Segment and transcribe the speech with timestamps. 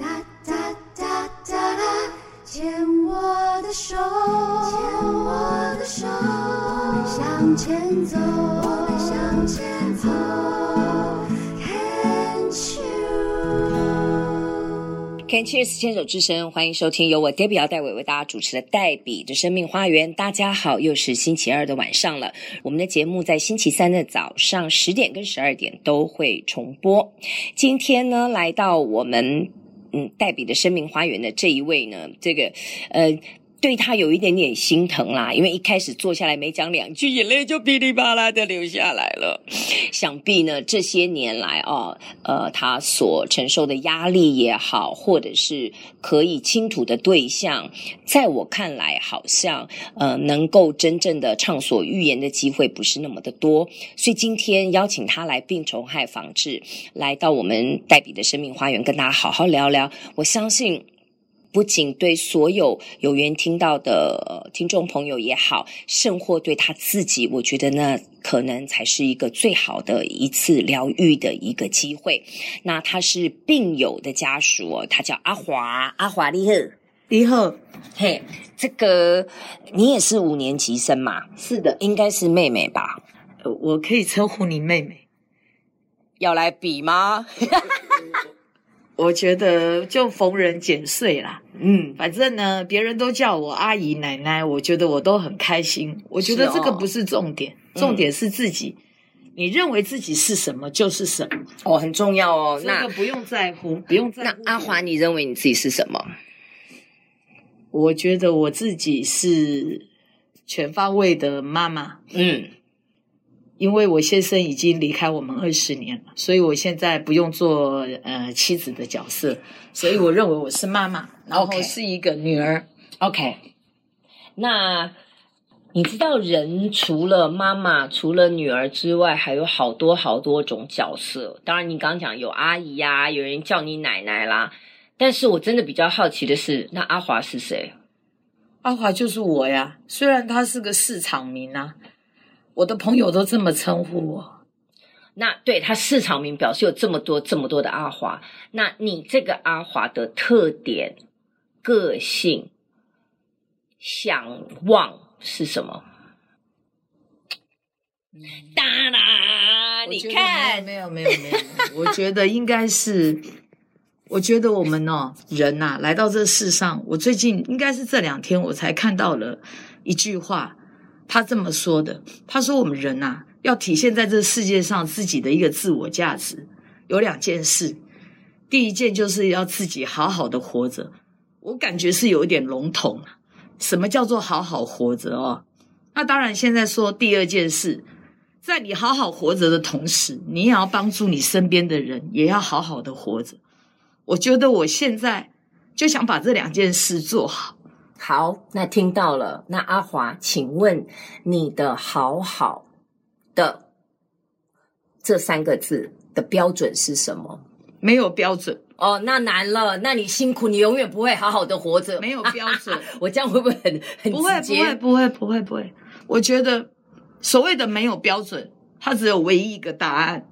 [0.00, 0.06] 哒
[0.46, 0.54] 哒
[0.96, 1.82] 哒哒哒，
[2.46, 2.72] 牵
[3.04, 4.80] 我的手，牵
[5.12, 10.08] 我的手，我们向前走，我们向前走。
[15.28, 20.14] Can Cheers 牵手之声，欢迎收听由我 Debbie 姚代伟为大家主持的黛比的生命花园。
[20.14, 22.32] 大家好，又是星期二的晚上了。
[22.62, 27.12] 我们的节目在星期三的早上十点跟十二点都会重播。
[27.54, 29.50] 今天呢，来到我们
[29.92, 32.52] 嗯黛比的生命花园的这一位呢，这个
[32.90, 33.18] 呃。
[33.60, 39.42] 对他有一点点心疼啦，因为一开始坐下来没讲两句，眼泪就噼里啪啦的流下来了。
[39.92, 47.70] 想必呢，这些年来啊，呃，他所承受的压力也好，或者是可以倾吐的对象，
[48.06, 53.68] 在我看来，好像呃，能够真正的畅所欲言的机会不是那么的多。
[53.94, 56.62] 所以今天邀请他来病虫害防治，
[56.94, 59.90] 来到我们黛比的生命花园，跟大家好好聊聊。
[60.14, 60.82] 我相信。
[61.52, 72.24] 不仅对所有有缘听到的听众朋友也好，甚或对他自己，我觉得那可能才是一个最好的一次疗愈的一个机会。
[72.62, 76.52] 那他是病友的家属哦，他叫阿华，阿华你好，
[77.08, 77.54] 你好，
[77.96, 78.22] 嘿，
[78.56, 79.26] 这个
[79.72, 81.24] 你也是五年级生嘛？
[81.36, 83.02] 是的，应该是妹妹吧？
[83.62, 85.08] 我可以称呼你妹妹，
[86.18, 87.26] 要来比吗？
[89.02, 95.96] 我觉得就逢人减岁啦，嗯，反正呢，别人都叫我阿姨、奶奶，我觉得我都很开心。
[96.10, 102.60] 我觉得这个不是重点，哦、重点是自己、嗯，你认为自己是什么就是什么，哦，很重要哦。
[102.62, 104.38] 那个不用在乎，不用在乎。
[104.44, 106.06] 那阿华，你认为你自己是什么？
[107.70, 109.86] 我觉得我自己是
[110.46, 112.44] 全方位的妈妈，嗯。
[113.60, 119.36] 因为我先生已经离开我们二十年了，所以我现在不用做呃妻子的角色，
[119.74, 122.66] 所以我认为我是妈妈，然后是一个女儿。
[123.00, 123.36] OK.
[124.36, 124.90] 那
[125.74, 131.38] 你知道人除了妈妈、除了女儿之外，还有好多好多种角色。
[131.44, 134.50] 当然，你刚刚讲有阿姨呀、啊，有人叫你奶奶啦。
[134.96, 137.74] 但是我真的比较好奇的是，那阿华是谁？
[138.62, 141.74] 阿华就是我呀，虽然他是个市场名啊。
[142.60, 144.40] 我的朋友都这么称呼我，
[145.14, 150.96] 那对他市场名表示有这么多这么多的阿华，那你这个阿华的特点、
[151.62, 152.50] 个性、
[153.78, 155.84] 想望是什么？
[158.54, 161.38] 哒啦，你看，没有没有没有没有，
[161.76, 163.22] 我觉得应该是，
[164.08, 169.38] 我觉得我们哦人呐、啊，来到这世上，我最近应该是这两天我才看到了
[169.82, 170.58] 一句话。
[171.12, 176.46] 他这么说的，他说我们人呐，要体现在这世界上自己的一个自我价值，
[176.86, 177.76] 有两件事。
[178.48, 180.92] 第一件就是要自己好好的活着，
[181.40, 183.02] 我感觉是有一点笼统。
[183.58, 185.42] 什么叫做好好活着哦？
[185.94, 187.82] 那当然，现在说第二件事，
[188.40, 193.36] 在你好好活着的同时，你也要帮助你身边的人，也要好好的活着。
[194.04, 195.32] 我觉得我现在
[195.74, 197.56] 就想把这两件事做好。
[198.02, 199.44] 好，那听到了。
[199.48, 200.86] 那阿华，请问
[201.22, 202.64] 你的“好好”
[203.36, 203.70] 的
[205.02, 207.44] 这三个字的标准是什么？
[207.78, 209.76] 没有标准哦，那难了。
[209.78, 212.00] 那你辛苦，你永远不会好好的活着。
[212.00, 214.40] 没有标准， 我这样会不会很很不会？
[214.40, 215.74] 不会，不会，不会，不会。
[216.06, 216.70] 我觉得
[217.20, 218.50] 所谓的没有标准，
[218.80, 220.26] 它只有唯一一个答案：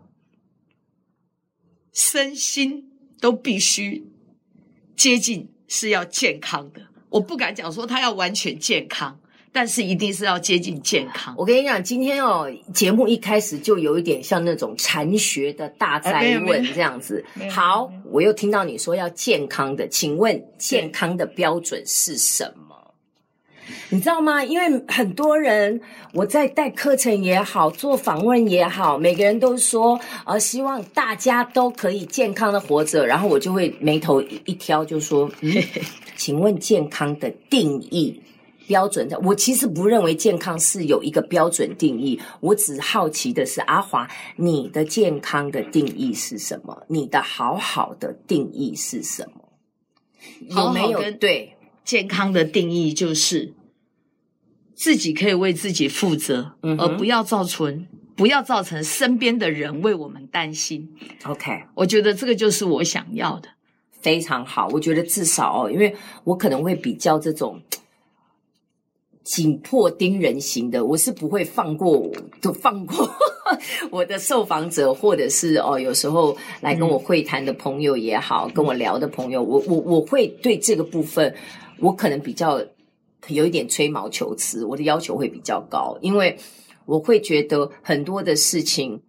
[1.92, 2.90] 身心
[3.20, 4.10] 都必须
[4.96, 6.88] 接近，是要健康的。
[7.10, 9.18] 我不敢讲说他要完全健康，
[9.52, 11.34] 但是一定是要接近健康。
[11.38, 17.24] 我跟你讲，今天哦，节目一开始就有一点像那种禅学的大灾问这样子。
[17.50, 22.76] 好，我又听到你说要健康的，请问健康的标准是什么？
[23.90, 24.42] 你知道吗？
[24.44, 25.80] 因为很多人
[26.12, 35.52] 我在带课程也好，做访问也好，每个人都说，呃，希望大家都可以健康的活着，然后我就会眉头一挑，就说，嗯，
[36.18, 38.20] 请问健康的定义
[38.66, 39.18] 标准的？
[39.20, 44.06] 我其实不认为健康是有一个标准定义，我只好奇的是，阿华，
[44.36, 46.84] 你的健康的定义是什么？
[46.88, 49.48] 你的好好的定义是什么？
[50.50, 51.10] 有没有？
[51.12, 51.54] 对，
[51.84, 53.54] 健康的定义就是。
[54.74, 60.94] 自己可以为自己负责，嗯，而不要造成不要造成身边的人为我们担心。
[61.24, 63.48] OK，我觉得这个就是我想要的，
[64.00, 64.68] 非常好。
[64.68, 67.60] 我觉得至少哦，因为我可能会比较这种
[69.22, 72.10] 紧迫盯人型的，我是不会放过，
[72.40, 73.08] 都放过。
[73.90, 81.34] 我的受访者，或者是哦，有时候来跟我会谈的朋友也好，嗯、跟我聊的朋友，我我我会对这个部分，
[81.78, 82.62] 我可能比较
[83.28, 86.38] 有一点吹毛求疵，我的要求会比较高，因为
[86.84, 89.02] 我会觉得很多的事情，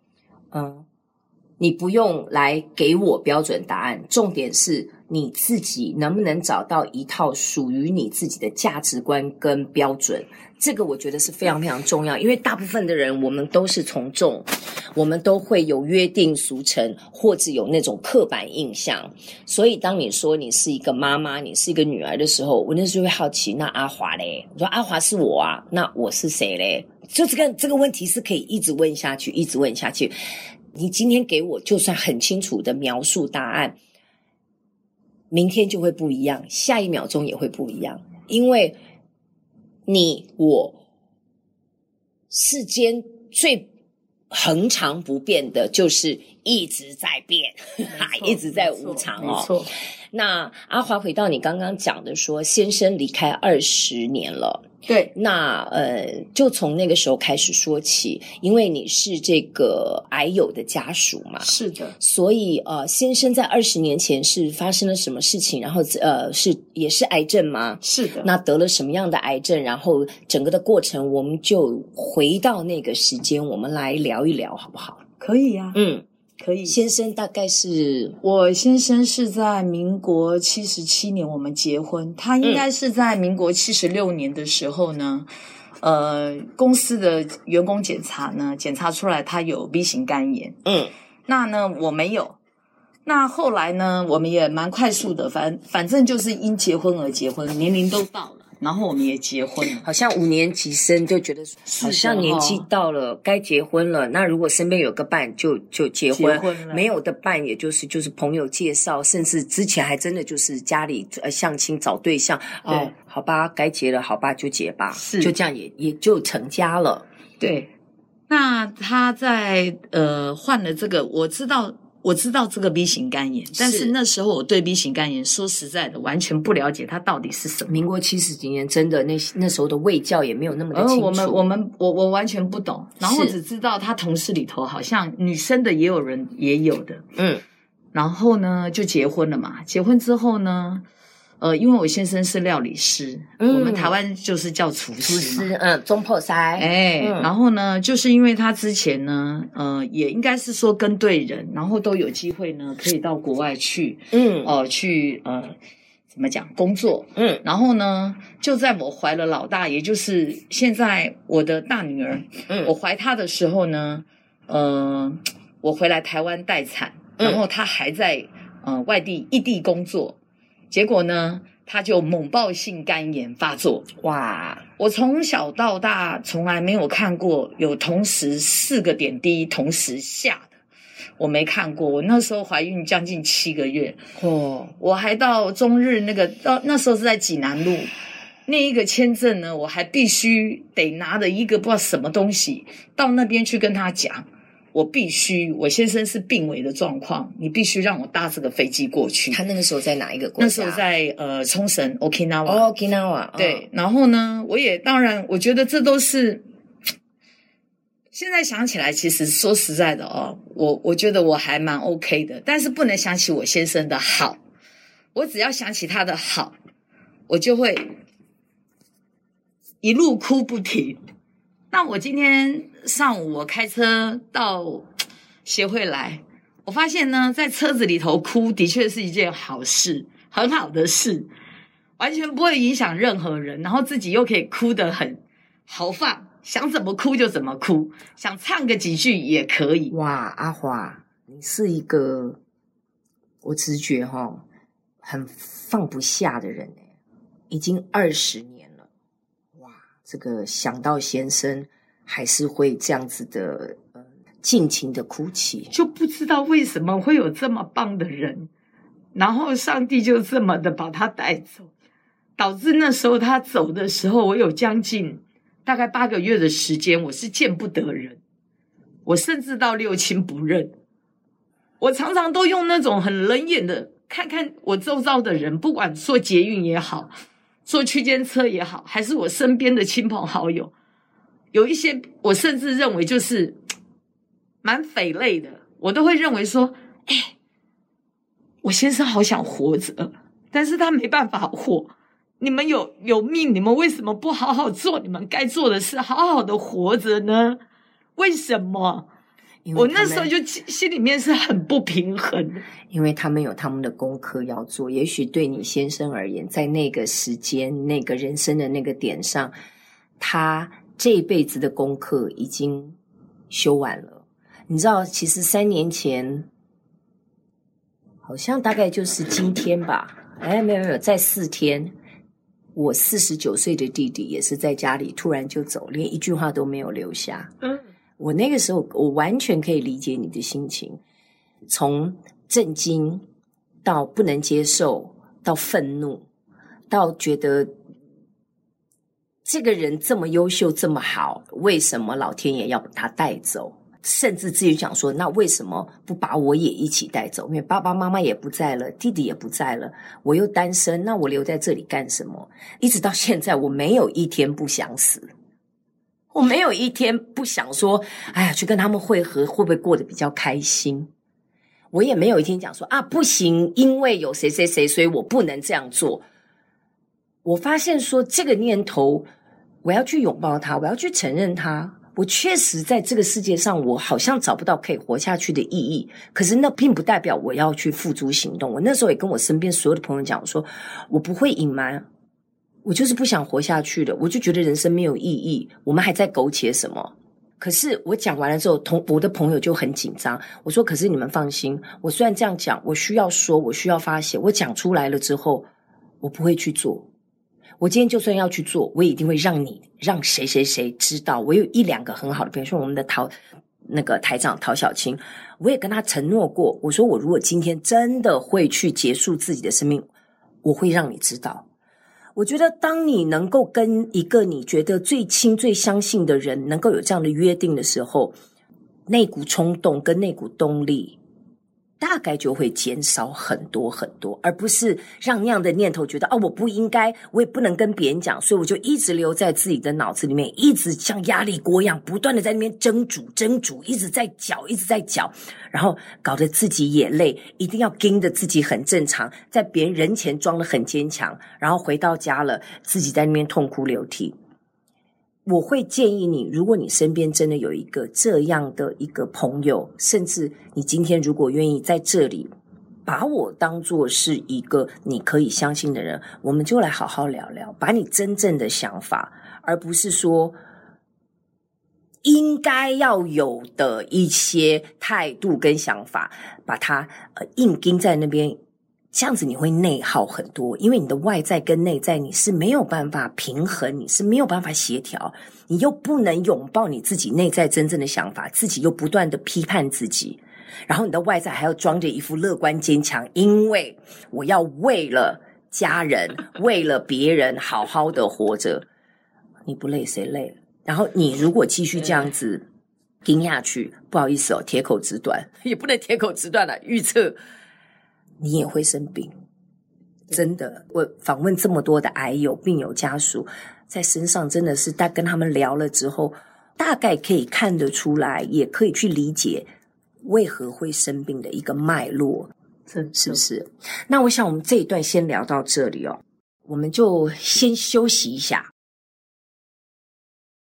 [0.52, 0.86] 嗯，
[1.60, 10.24] 你不用来给我标准答案，重点是你自己能不能找到一套属于你自己的价值观跟标准。
[10.58, 14.44] 这个我觉得是非常非常重要，因为大部分的人我们都是从众，
[14.94, 19.10] 我们都会有约定俗成，或者有那种刻板印象。
[19.46, 24.46] 所以当你说你是一个妈妈，你是一个女儿的时候，我那时候会好奇，那阿华嘞？
[24.54, 26.86] 我说阿华是我啊，那我是谁嘞？
[27.08, 30.12] 就这个这个问题是可以一直问下去，一直问下去。
[30.80, 33.78] 你今天给我就算很清楚的描述答案，
[35.30, 38.76] 明天就会不一样，下一秒钟也会不一样，因为。
[39.92, 40.76] 你我
[42.30, 43.68] 世间最
[44.28, 47.52] 恒常不变的，就是一直在变，
[48.24, 49.40] 一直在无常哦。
[49.40, 49.66] 没错。
[50.12, 54.69] 那阿华回到你刚刚讲的说，先生离开二十年了。
[54.86, 65.62] 对，那呃，就从那个时候开始说起，因为你是这个癌友的家属嘛，是的，所以呃，先生在二十年前是发生了什么事情？
[65.62, 67.78] 然后呃，是也是癌症吗？
[67.82, 69.62] 是的，那得了什么样的癌症？
[69.62, 74.98] 然后整个的过程，我们就回到那个时间，我们来聊一聊，好不好？
[75.18, 76.04] 可以呀，嗯。
[76.44, 85.26] 可以，先生大概是我先生是在民国七十七年我们结婚，他应该是在民国七十六年的时候呢，
[85.82, 90.88] 嗯、呃，公司的员工检查呢，检查出来他有 B 型肝炎，嗯，
[91.26, 92.36] 那呢我没有，
[93.04, 98.39] 那后来呢我们也蛮快速的，反反正就是因结婚而结婚，年龄都到了。
[98.60, 101.42] 然后我们也结婚了，好像五年级生就觉得
[101.82, 104.08] 好像年纪到了该结婚了。
[104.10, 112.38] 那如果身边有个伴就，就就结婚；结婚了没有的伴，也就是就是朋友介绍，甚至之前还真的就是家里呃相亲找对象。
[112.66, 117.06] 哦对，好吧，该结了，好吧，就结吧，是就这样也也就成家了。
[117.40, 117.70] 对，
[118.28, 121.74] 那他在呃换了这个，我知道。
[122.02, 127.72] 我知道这个 B 型肝炎，但是那时候我对 B 型肝炎说实在的完全不了解，它到底是什么。
[127.72, 131.06] 民国七十几年，真的那那时候的卫教也没有那么的清楚。
[131.06, 137.40] 我们我们我我完全不懂，然后只知道他同事里头好像女生的也有人也有的，嗯，
[137.92, 140.82] 然后呢就结婚了嘛，结婚之后呢。
[141.40, 155.42] 呃，因为我先生是料理师，嗯、我们台湾就是叫厨师，厨师，嗯，中破塞，哎，嗯、然后呢，就是因为他之前呢，呃，也应该是说跟对人，然后都有机会呢，可以到国外去，嗯，哦、呃，去呃，
[156.10, 164.04] 怎么讲工作，嗯，然后呢，就在我怀了老大，也就是现在我的大女儿，嗯，我怀她的时候呢，
[164.48, 165.10] 呃，
[165.62, 168.26] 我回来台湾待产，然后她还在
[168.66, 170.19] 呃外地异地工作。
[170.70, 173.84] 结果呢，他就猛爆性肝炎发作。
[174.04, 174.62] 哇！
[174.78, 180.58] 我从小到大从来没有看过有同时四个点滴同时下的，
[181.18, 181.90] 我没看过。
[181.90, 187.78] 我那时候怀孕将近七个月哦，我还到中日那个到那时候是在济南路
[188.46, 194.26] 那一个签证呢，我还必须得拿着一个不知道什么东西到那边去跟他讲。
[194.80, 199.30] 我必须，我先生是病危的状况，你必须让我搭这个飞机过去。
[199.30, 200.46] 他那个时候在哪一个国家？
[200.46, 202.46] 那时候在呃冲绳，Okinawa。
[202.46, 203.30] 哦，Okinawa。
[203.36, 206.46] 对，然后呢，我也当然，我觉得这都是
[208.10, 214.38] 现在想起来，其实说实在的哦，我我觉得我还蛮 OK 的，但是不能想起我先生的好。
[215.12, 216.54] 我只要想起他的好，
[217.28, 217.78] 我就会
[219.82, 220.96] 一路哭不停。
[221.72, 224.84] 那我今天上午我开车到
[225.46, 226.24] 协会来，
[226.66, 231.28] 我发现呢，在车子里头哭的确是一件好事，很好的事，
[231.98, 235.22] 完全不会影响任何人，然后自己又可以哭得很
[235.66, 239.92] 豪放，想怎么哭就怎么哭，想唱个几句也可以。
[239.92, 242.40] 哇，阿华，你是一个
[243.42, 244.44] 我直觉哈
[245.00, 246.74] 很放不下的人，
[247.50, 248.59] 已经二十年。
[250.12, 251.68] 这个想到先生，
[252.04, 254.04] 还是会这样子的，呃，
[254.42, 258.50] 尽情的哭泣，就不知道为什么会有这么棒的人，
[259.14, 261.70] 然后上帝就这么的把他带走，
[262.36, 265.20] 导致那时候他走的时候，我有将近
[265.64, 268.18] 大概八个月的时间，我是见不得人，
[269.04, 270.72] 我甚至到六亲不认，
[271.78, 277.12] 我常常都用那种很冷眼的看看我周遭的人，不管坐捷运也好。
[277.70, 280.74] 坐区间车也好，还是我身边的亲朋好友，
[281.52, 283.56] 有一些我甚至认为就是
[284.64, 286.74] 蛮匪类的，我都会认为说，
[287.06, 287.38] 哎，
[288.64, 290.12] 我先生好想活着，
[290.50, 291.86] 但是他没办法活。
[292.40, 297.60] 你们有有命，你们为什么不好好做你们该做的事，好好的活着呢？
[298.16, 299.08] 为什么？
[299.76, 302.52] 我那时候就心里面是很不平衡，
[302.90, 304.90] 因为他们有他们的功课要做。
[304.90, 309.52] 也许对你先生而言，在那个时间、那个人生的那个点上，
[310.18, 312.96] 他这一辈子的功课已经
[313.50, 314.26] 修完了。
[314.68, 316.50] 你知道，其实三年前，
[318.20, 320.08] 好像大概就是今天吧？
[320.40, 321.92] 哎，没有没有，在四天，
[322.74, 327.52] 我四十九岁的弟弟也是在家里突然就走，连一句话都没有留下。
[327.62, 327.78] 嗯。
[328.20, 331.00] 我那个时候，我完全可以理解你的心情，
[331.70, 332.14] 从
[332.50, 333.18] 震惊
[333.82, 336.22] 到不能接受，到愤怒，
[336.90, 337.66] 到觉得
[339.42, 343.74] 这个人这么优秀，这么好，为什么老天爷要把他带走？
[344.02, 347.48] 甚至自己想说，那为什么不把我也一起带走？
[347.48, 349.90] 因为爸爸妈妈也不在了，弟弟也不在了，
[350.24, 352.50] 我又单身，那我留在这里干什么？
[352.82, 355.22] 一直到现在，我没有一天不想死。
[356.40, 358.02] 我没有一天不想说，
[358.34, 361.10] 哎呀，去跟他们会合，会不会过得比较开心？
[361.92, 366.22] 我也没有一天讲说啊，不行，因为有谁谁谁，所以我不能这样做。
[367.44, 369.26] 我发现说这个念头，
[369.82, 371.96] 我要去拥抱它，我要去承认它。
[372.16, 376.10] 我确实在这个世界上，我好像找不到可以活下去的意义。
[376.32, 378.72] 可是那并不代表我要去付诸行动。
[378.72, 380.64] 我那时候也跟我身边所有的朋友讲我说，
[381.10, 382.06] 我不会隐瞒。
[382.84, 385.68] 我就是不想活下去了，我就觉得人生没有意义。
[385.84, 387.14] 我们还在苟且什么？
[387.60, 390.40] 可是我讲完了之后，同我的朋友就很紧张。
[390.64, 394.38] 我说：“可是你们放心，我虽然这样讲，我需要说，我需要发泄。
[394.38, 395.66] 我讲出来了之后，
[396.22, 397.06] 我不会去做。
[397.78, 401.42] 我今天就算要去做，我也一定会让你让谁谁谁知道。
[401.42, 403.30] 我有一两个很好的，比如说我们的陶
[403.88, 405.20] 那个台长陶小青，
[405.58, 410.02] 我也跟他承诺过，我说我如果今天真的会去结束自己的生命，
[410.62, 411.66] 我会让你知道。”
[412.40, 418.34] 我觉得，当你能够跟一个你觉得最亲、最相信的人能够有这样的约定的时候，
[419.08, 421.19] 那股冲动跟那股动力。
[422.00, 435.30] 大概就会减少很多很多，而不是让那样的念头觉得哦，我不应该，我也不能跟别人讲，所以我就一直留在自己的脑子里面，一直像压力锅一样，不断的在那边蒸煮、蒸煮，一直在搅，一直在搅，
[435.70, 444.34] 然后搞得自己也累，一定要盯着自己很正常，在别人人前装得很坚强，然后回到家了，自己在那边痛哭流涕。
[445.50, 452.48] 我会建议你，如果你身边真的有一个这样的一个朋友，甚至你今天如果愿意在这里
[453.04, 460.54] 把我当做是一个你可以相信的人，我们就来好好聊聊，把你真正的想法，而不是说
[462.22, 466.30] 应该要有的一些态度跟想法，
[466.64, 468.56] 把它呃硬钉在那边。
[469.12, 475.34] 这样子你会内耗很多，因为你的外在跟内在你是没有办法平衡，你是没有办法协调，
[475.68, 480.40] 你又不能拥抱你自己内在真正的想法，自己又不断的批判自己，
[480.86, 483.98] 然后你的外在还要装着一副乐观坚强，因为
[484.30, 488.84] 我要为了家人，为了别人好好的活着，
[489.66, 490.56] 你不累谁累？
[490.84, 492.64] 然后你如果继续这样子
[493.24, 497.36] 盯下去，不好意思哦，铁口直断，也不能铁口直断了，预测。
[498.42, 499.32] 你也会生病，
[500.30, 500.86] 真的。
[500.90, 503.46] 我访问这么多的癌友、病友家属，
[503.88, 506.34] 在身上真的是，大跟他们聊了之后，
[506.78, 509.68] 大概可以看得出来，也可以去理解
[510.24, 512.50] 为何会生病的一个脉络，
[512.86, 513.68] 是不是？
[514.08, 516.20] 那我想我们这一段先聊到这里哦，
[516.64, 518.74] 我们就先休息一下。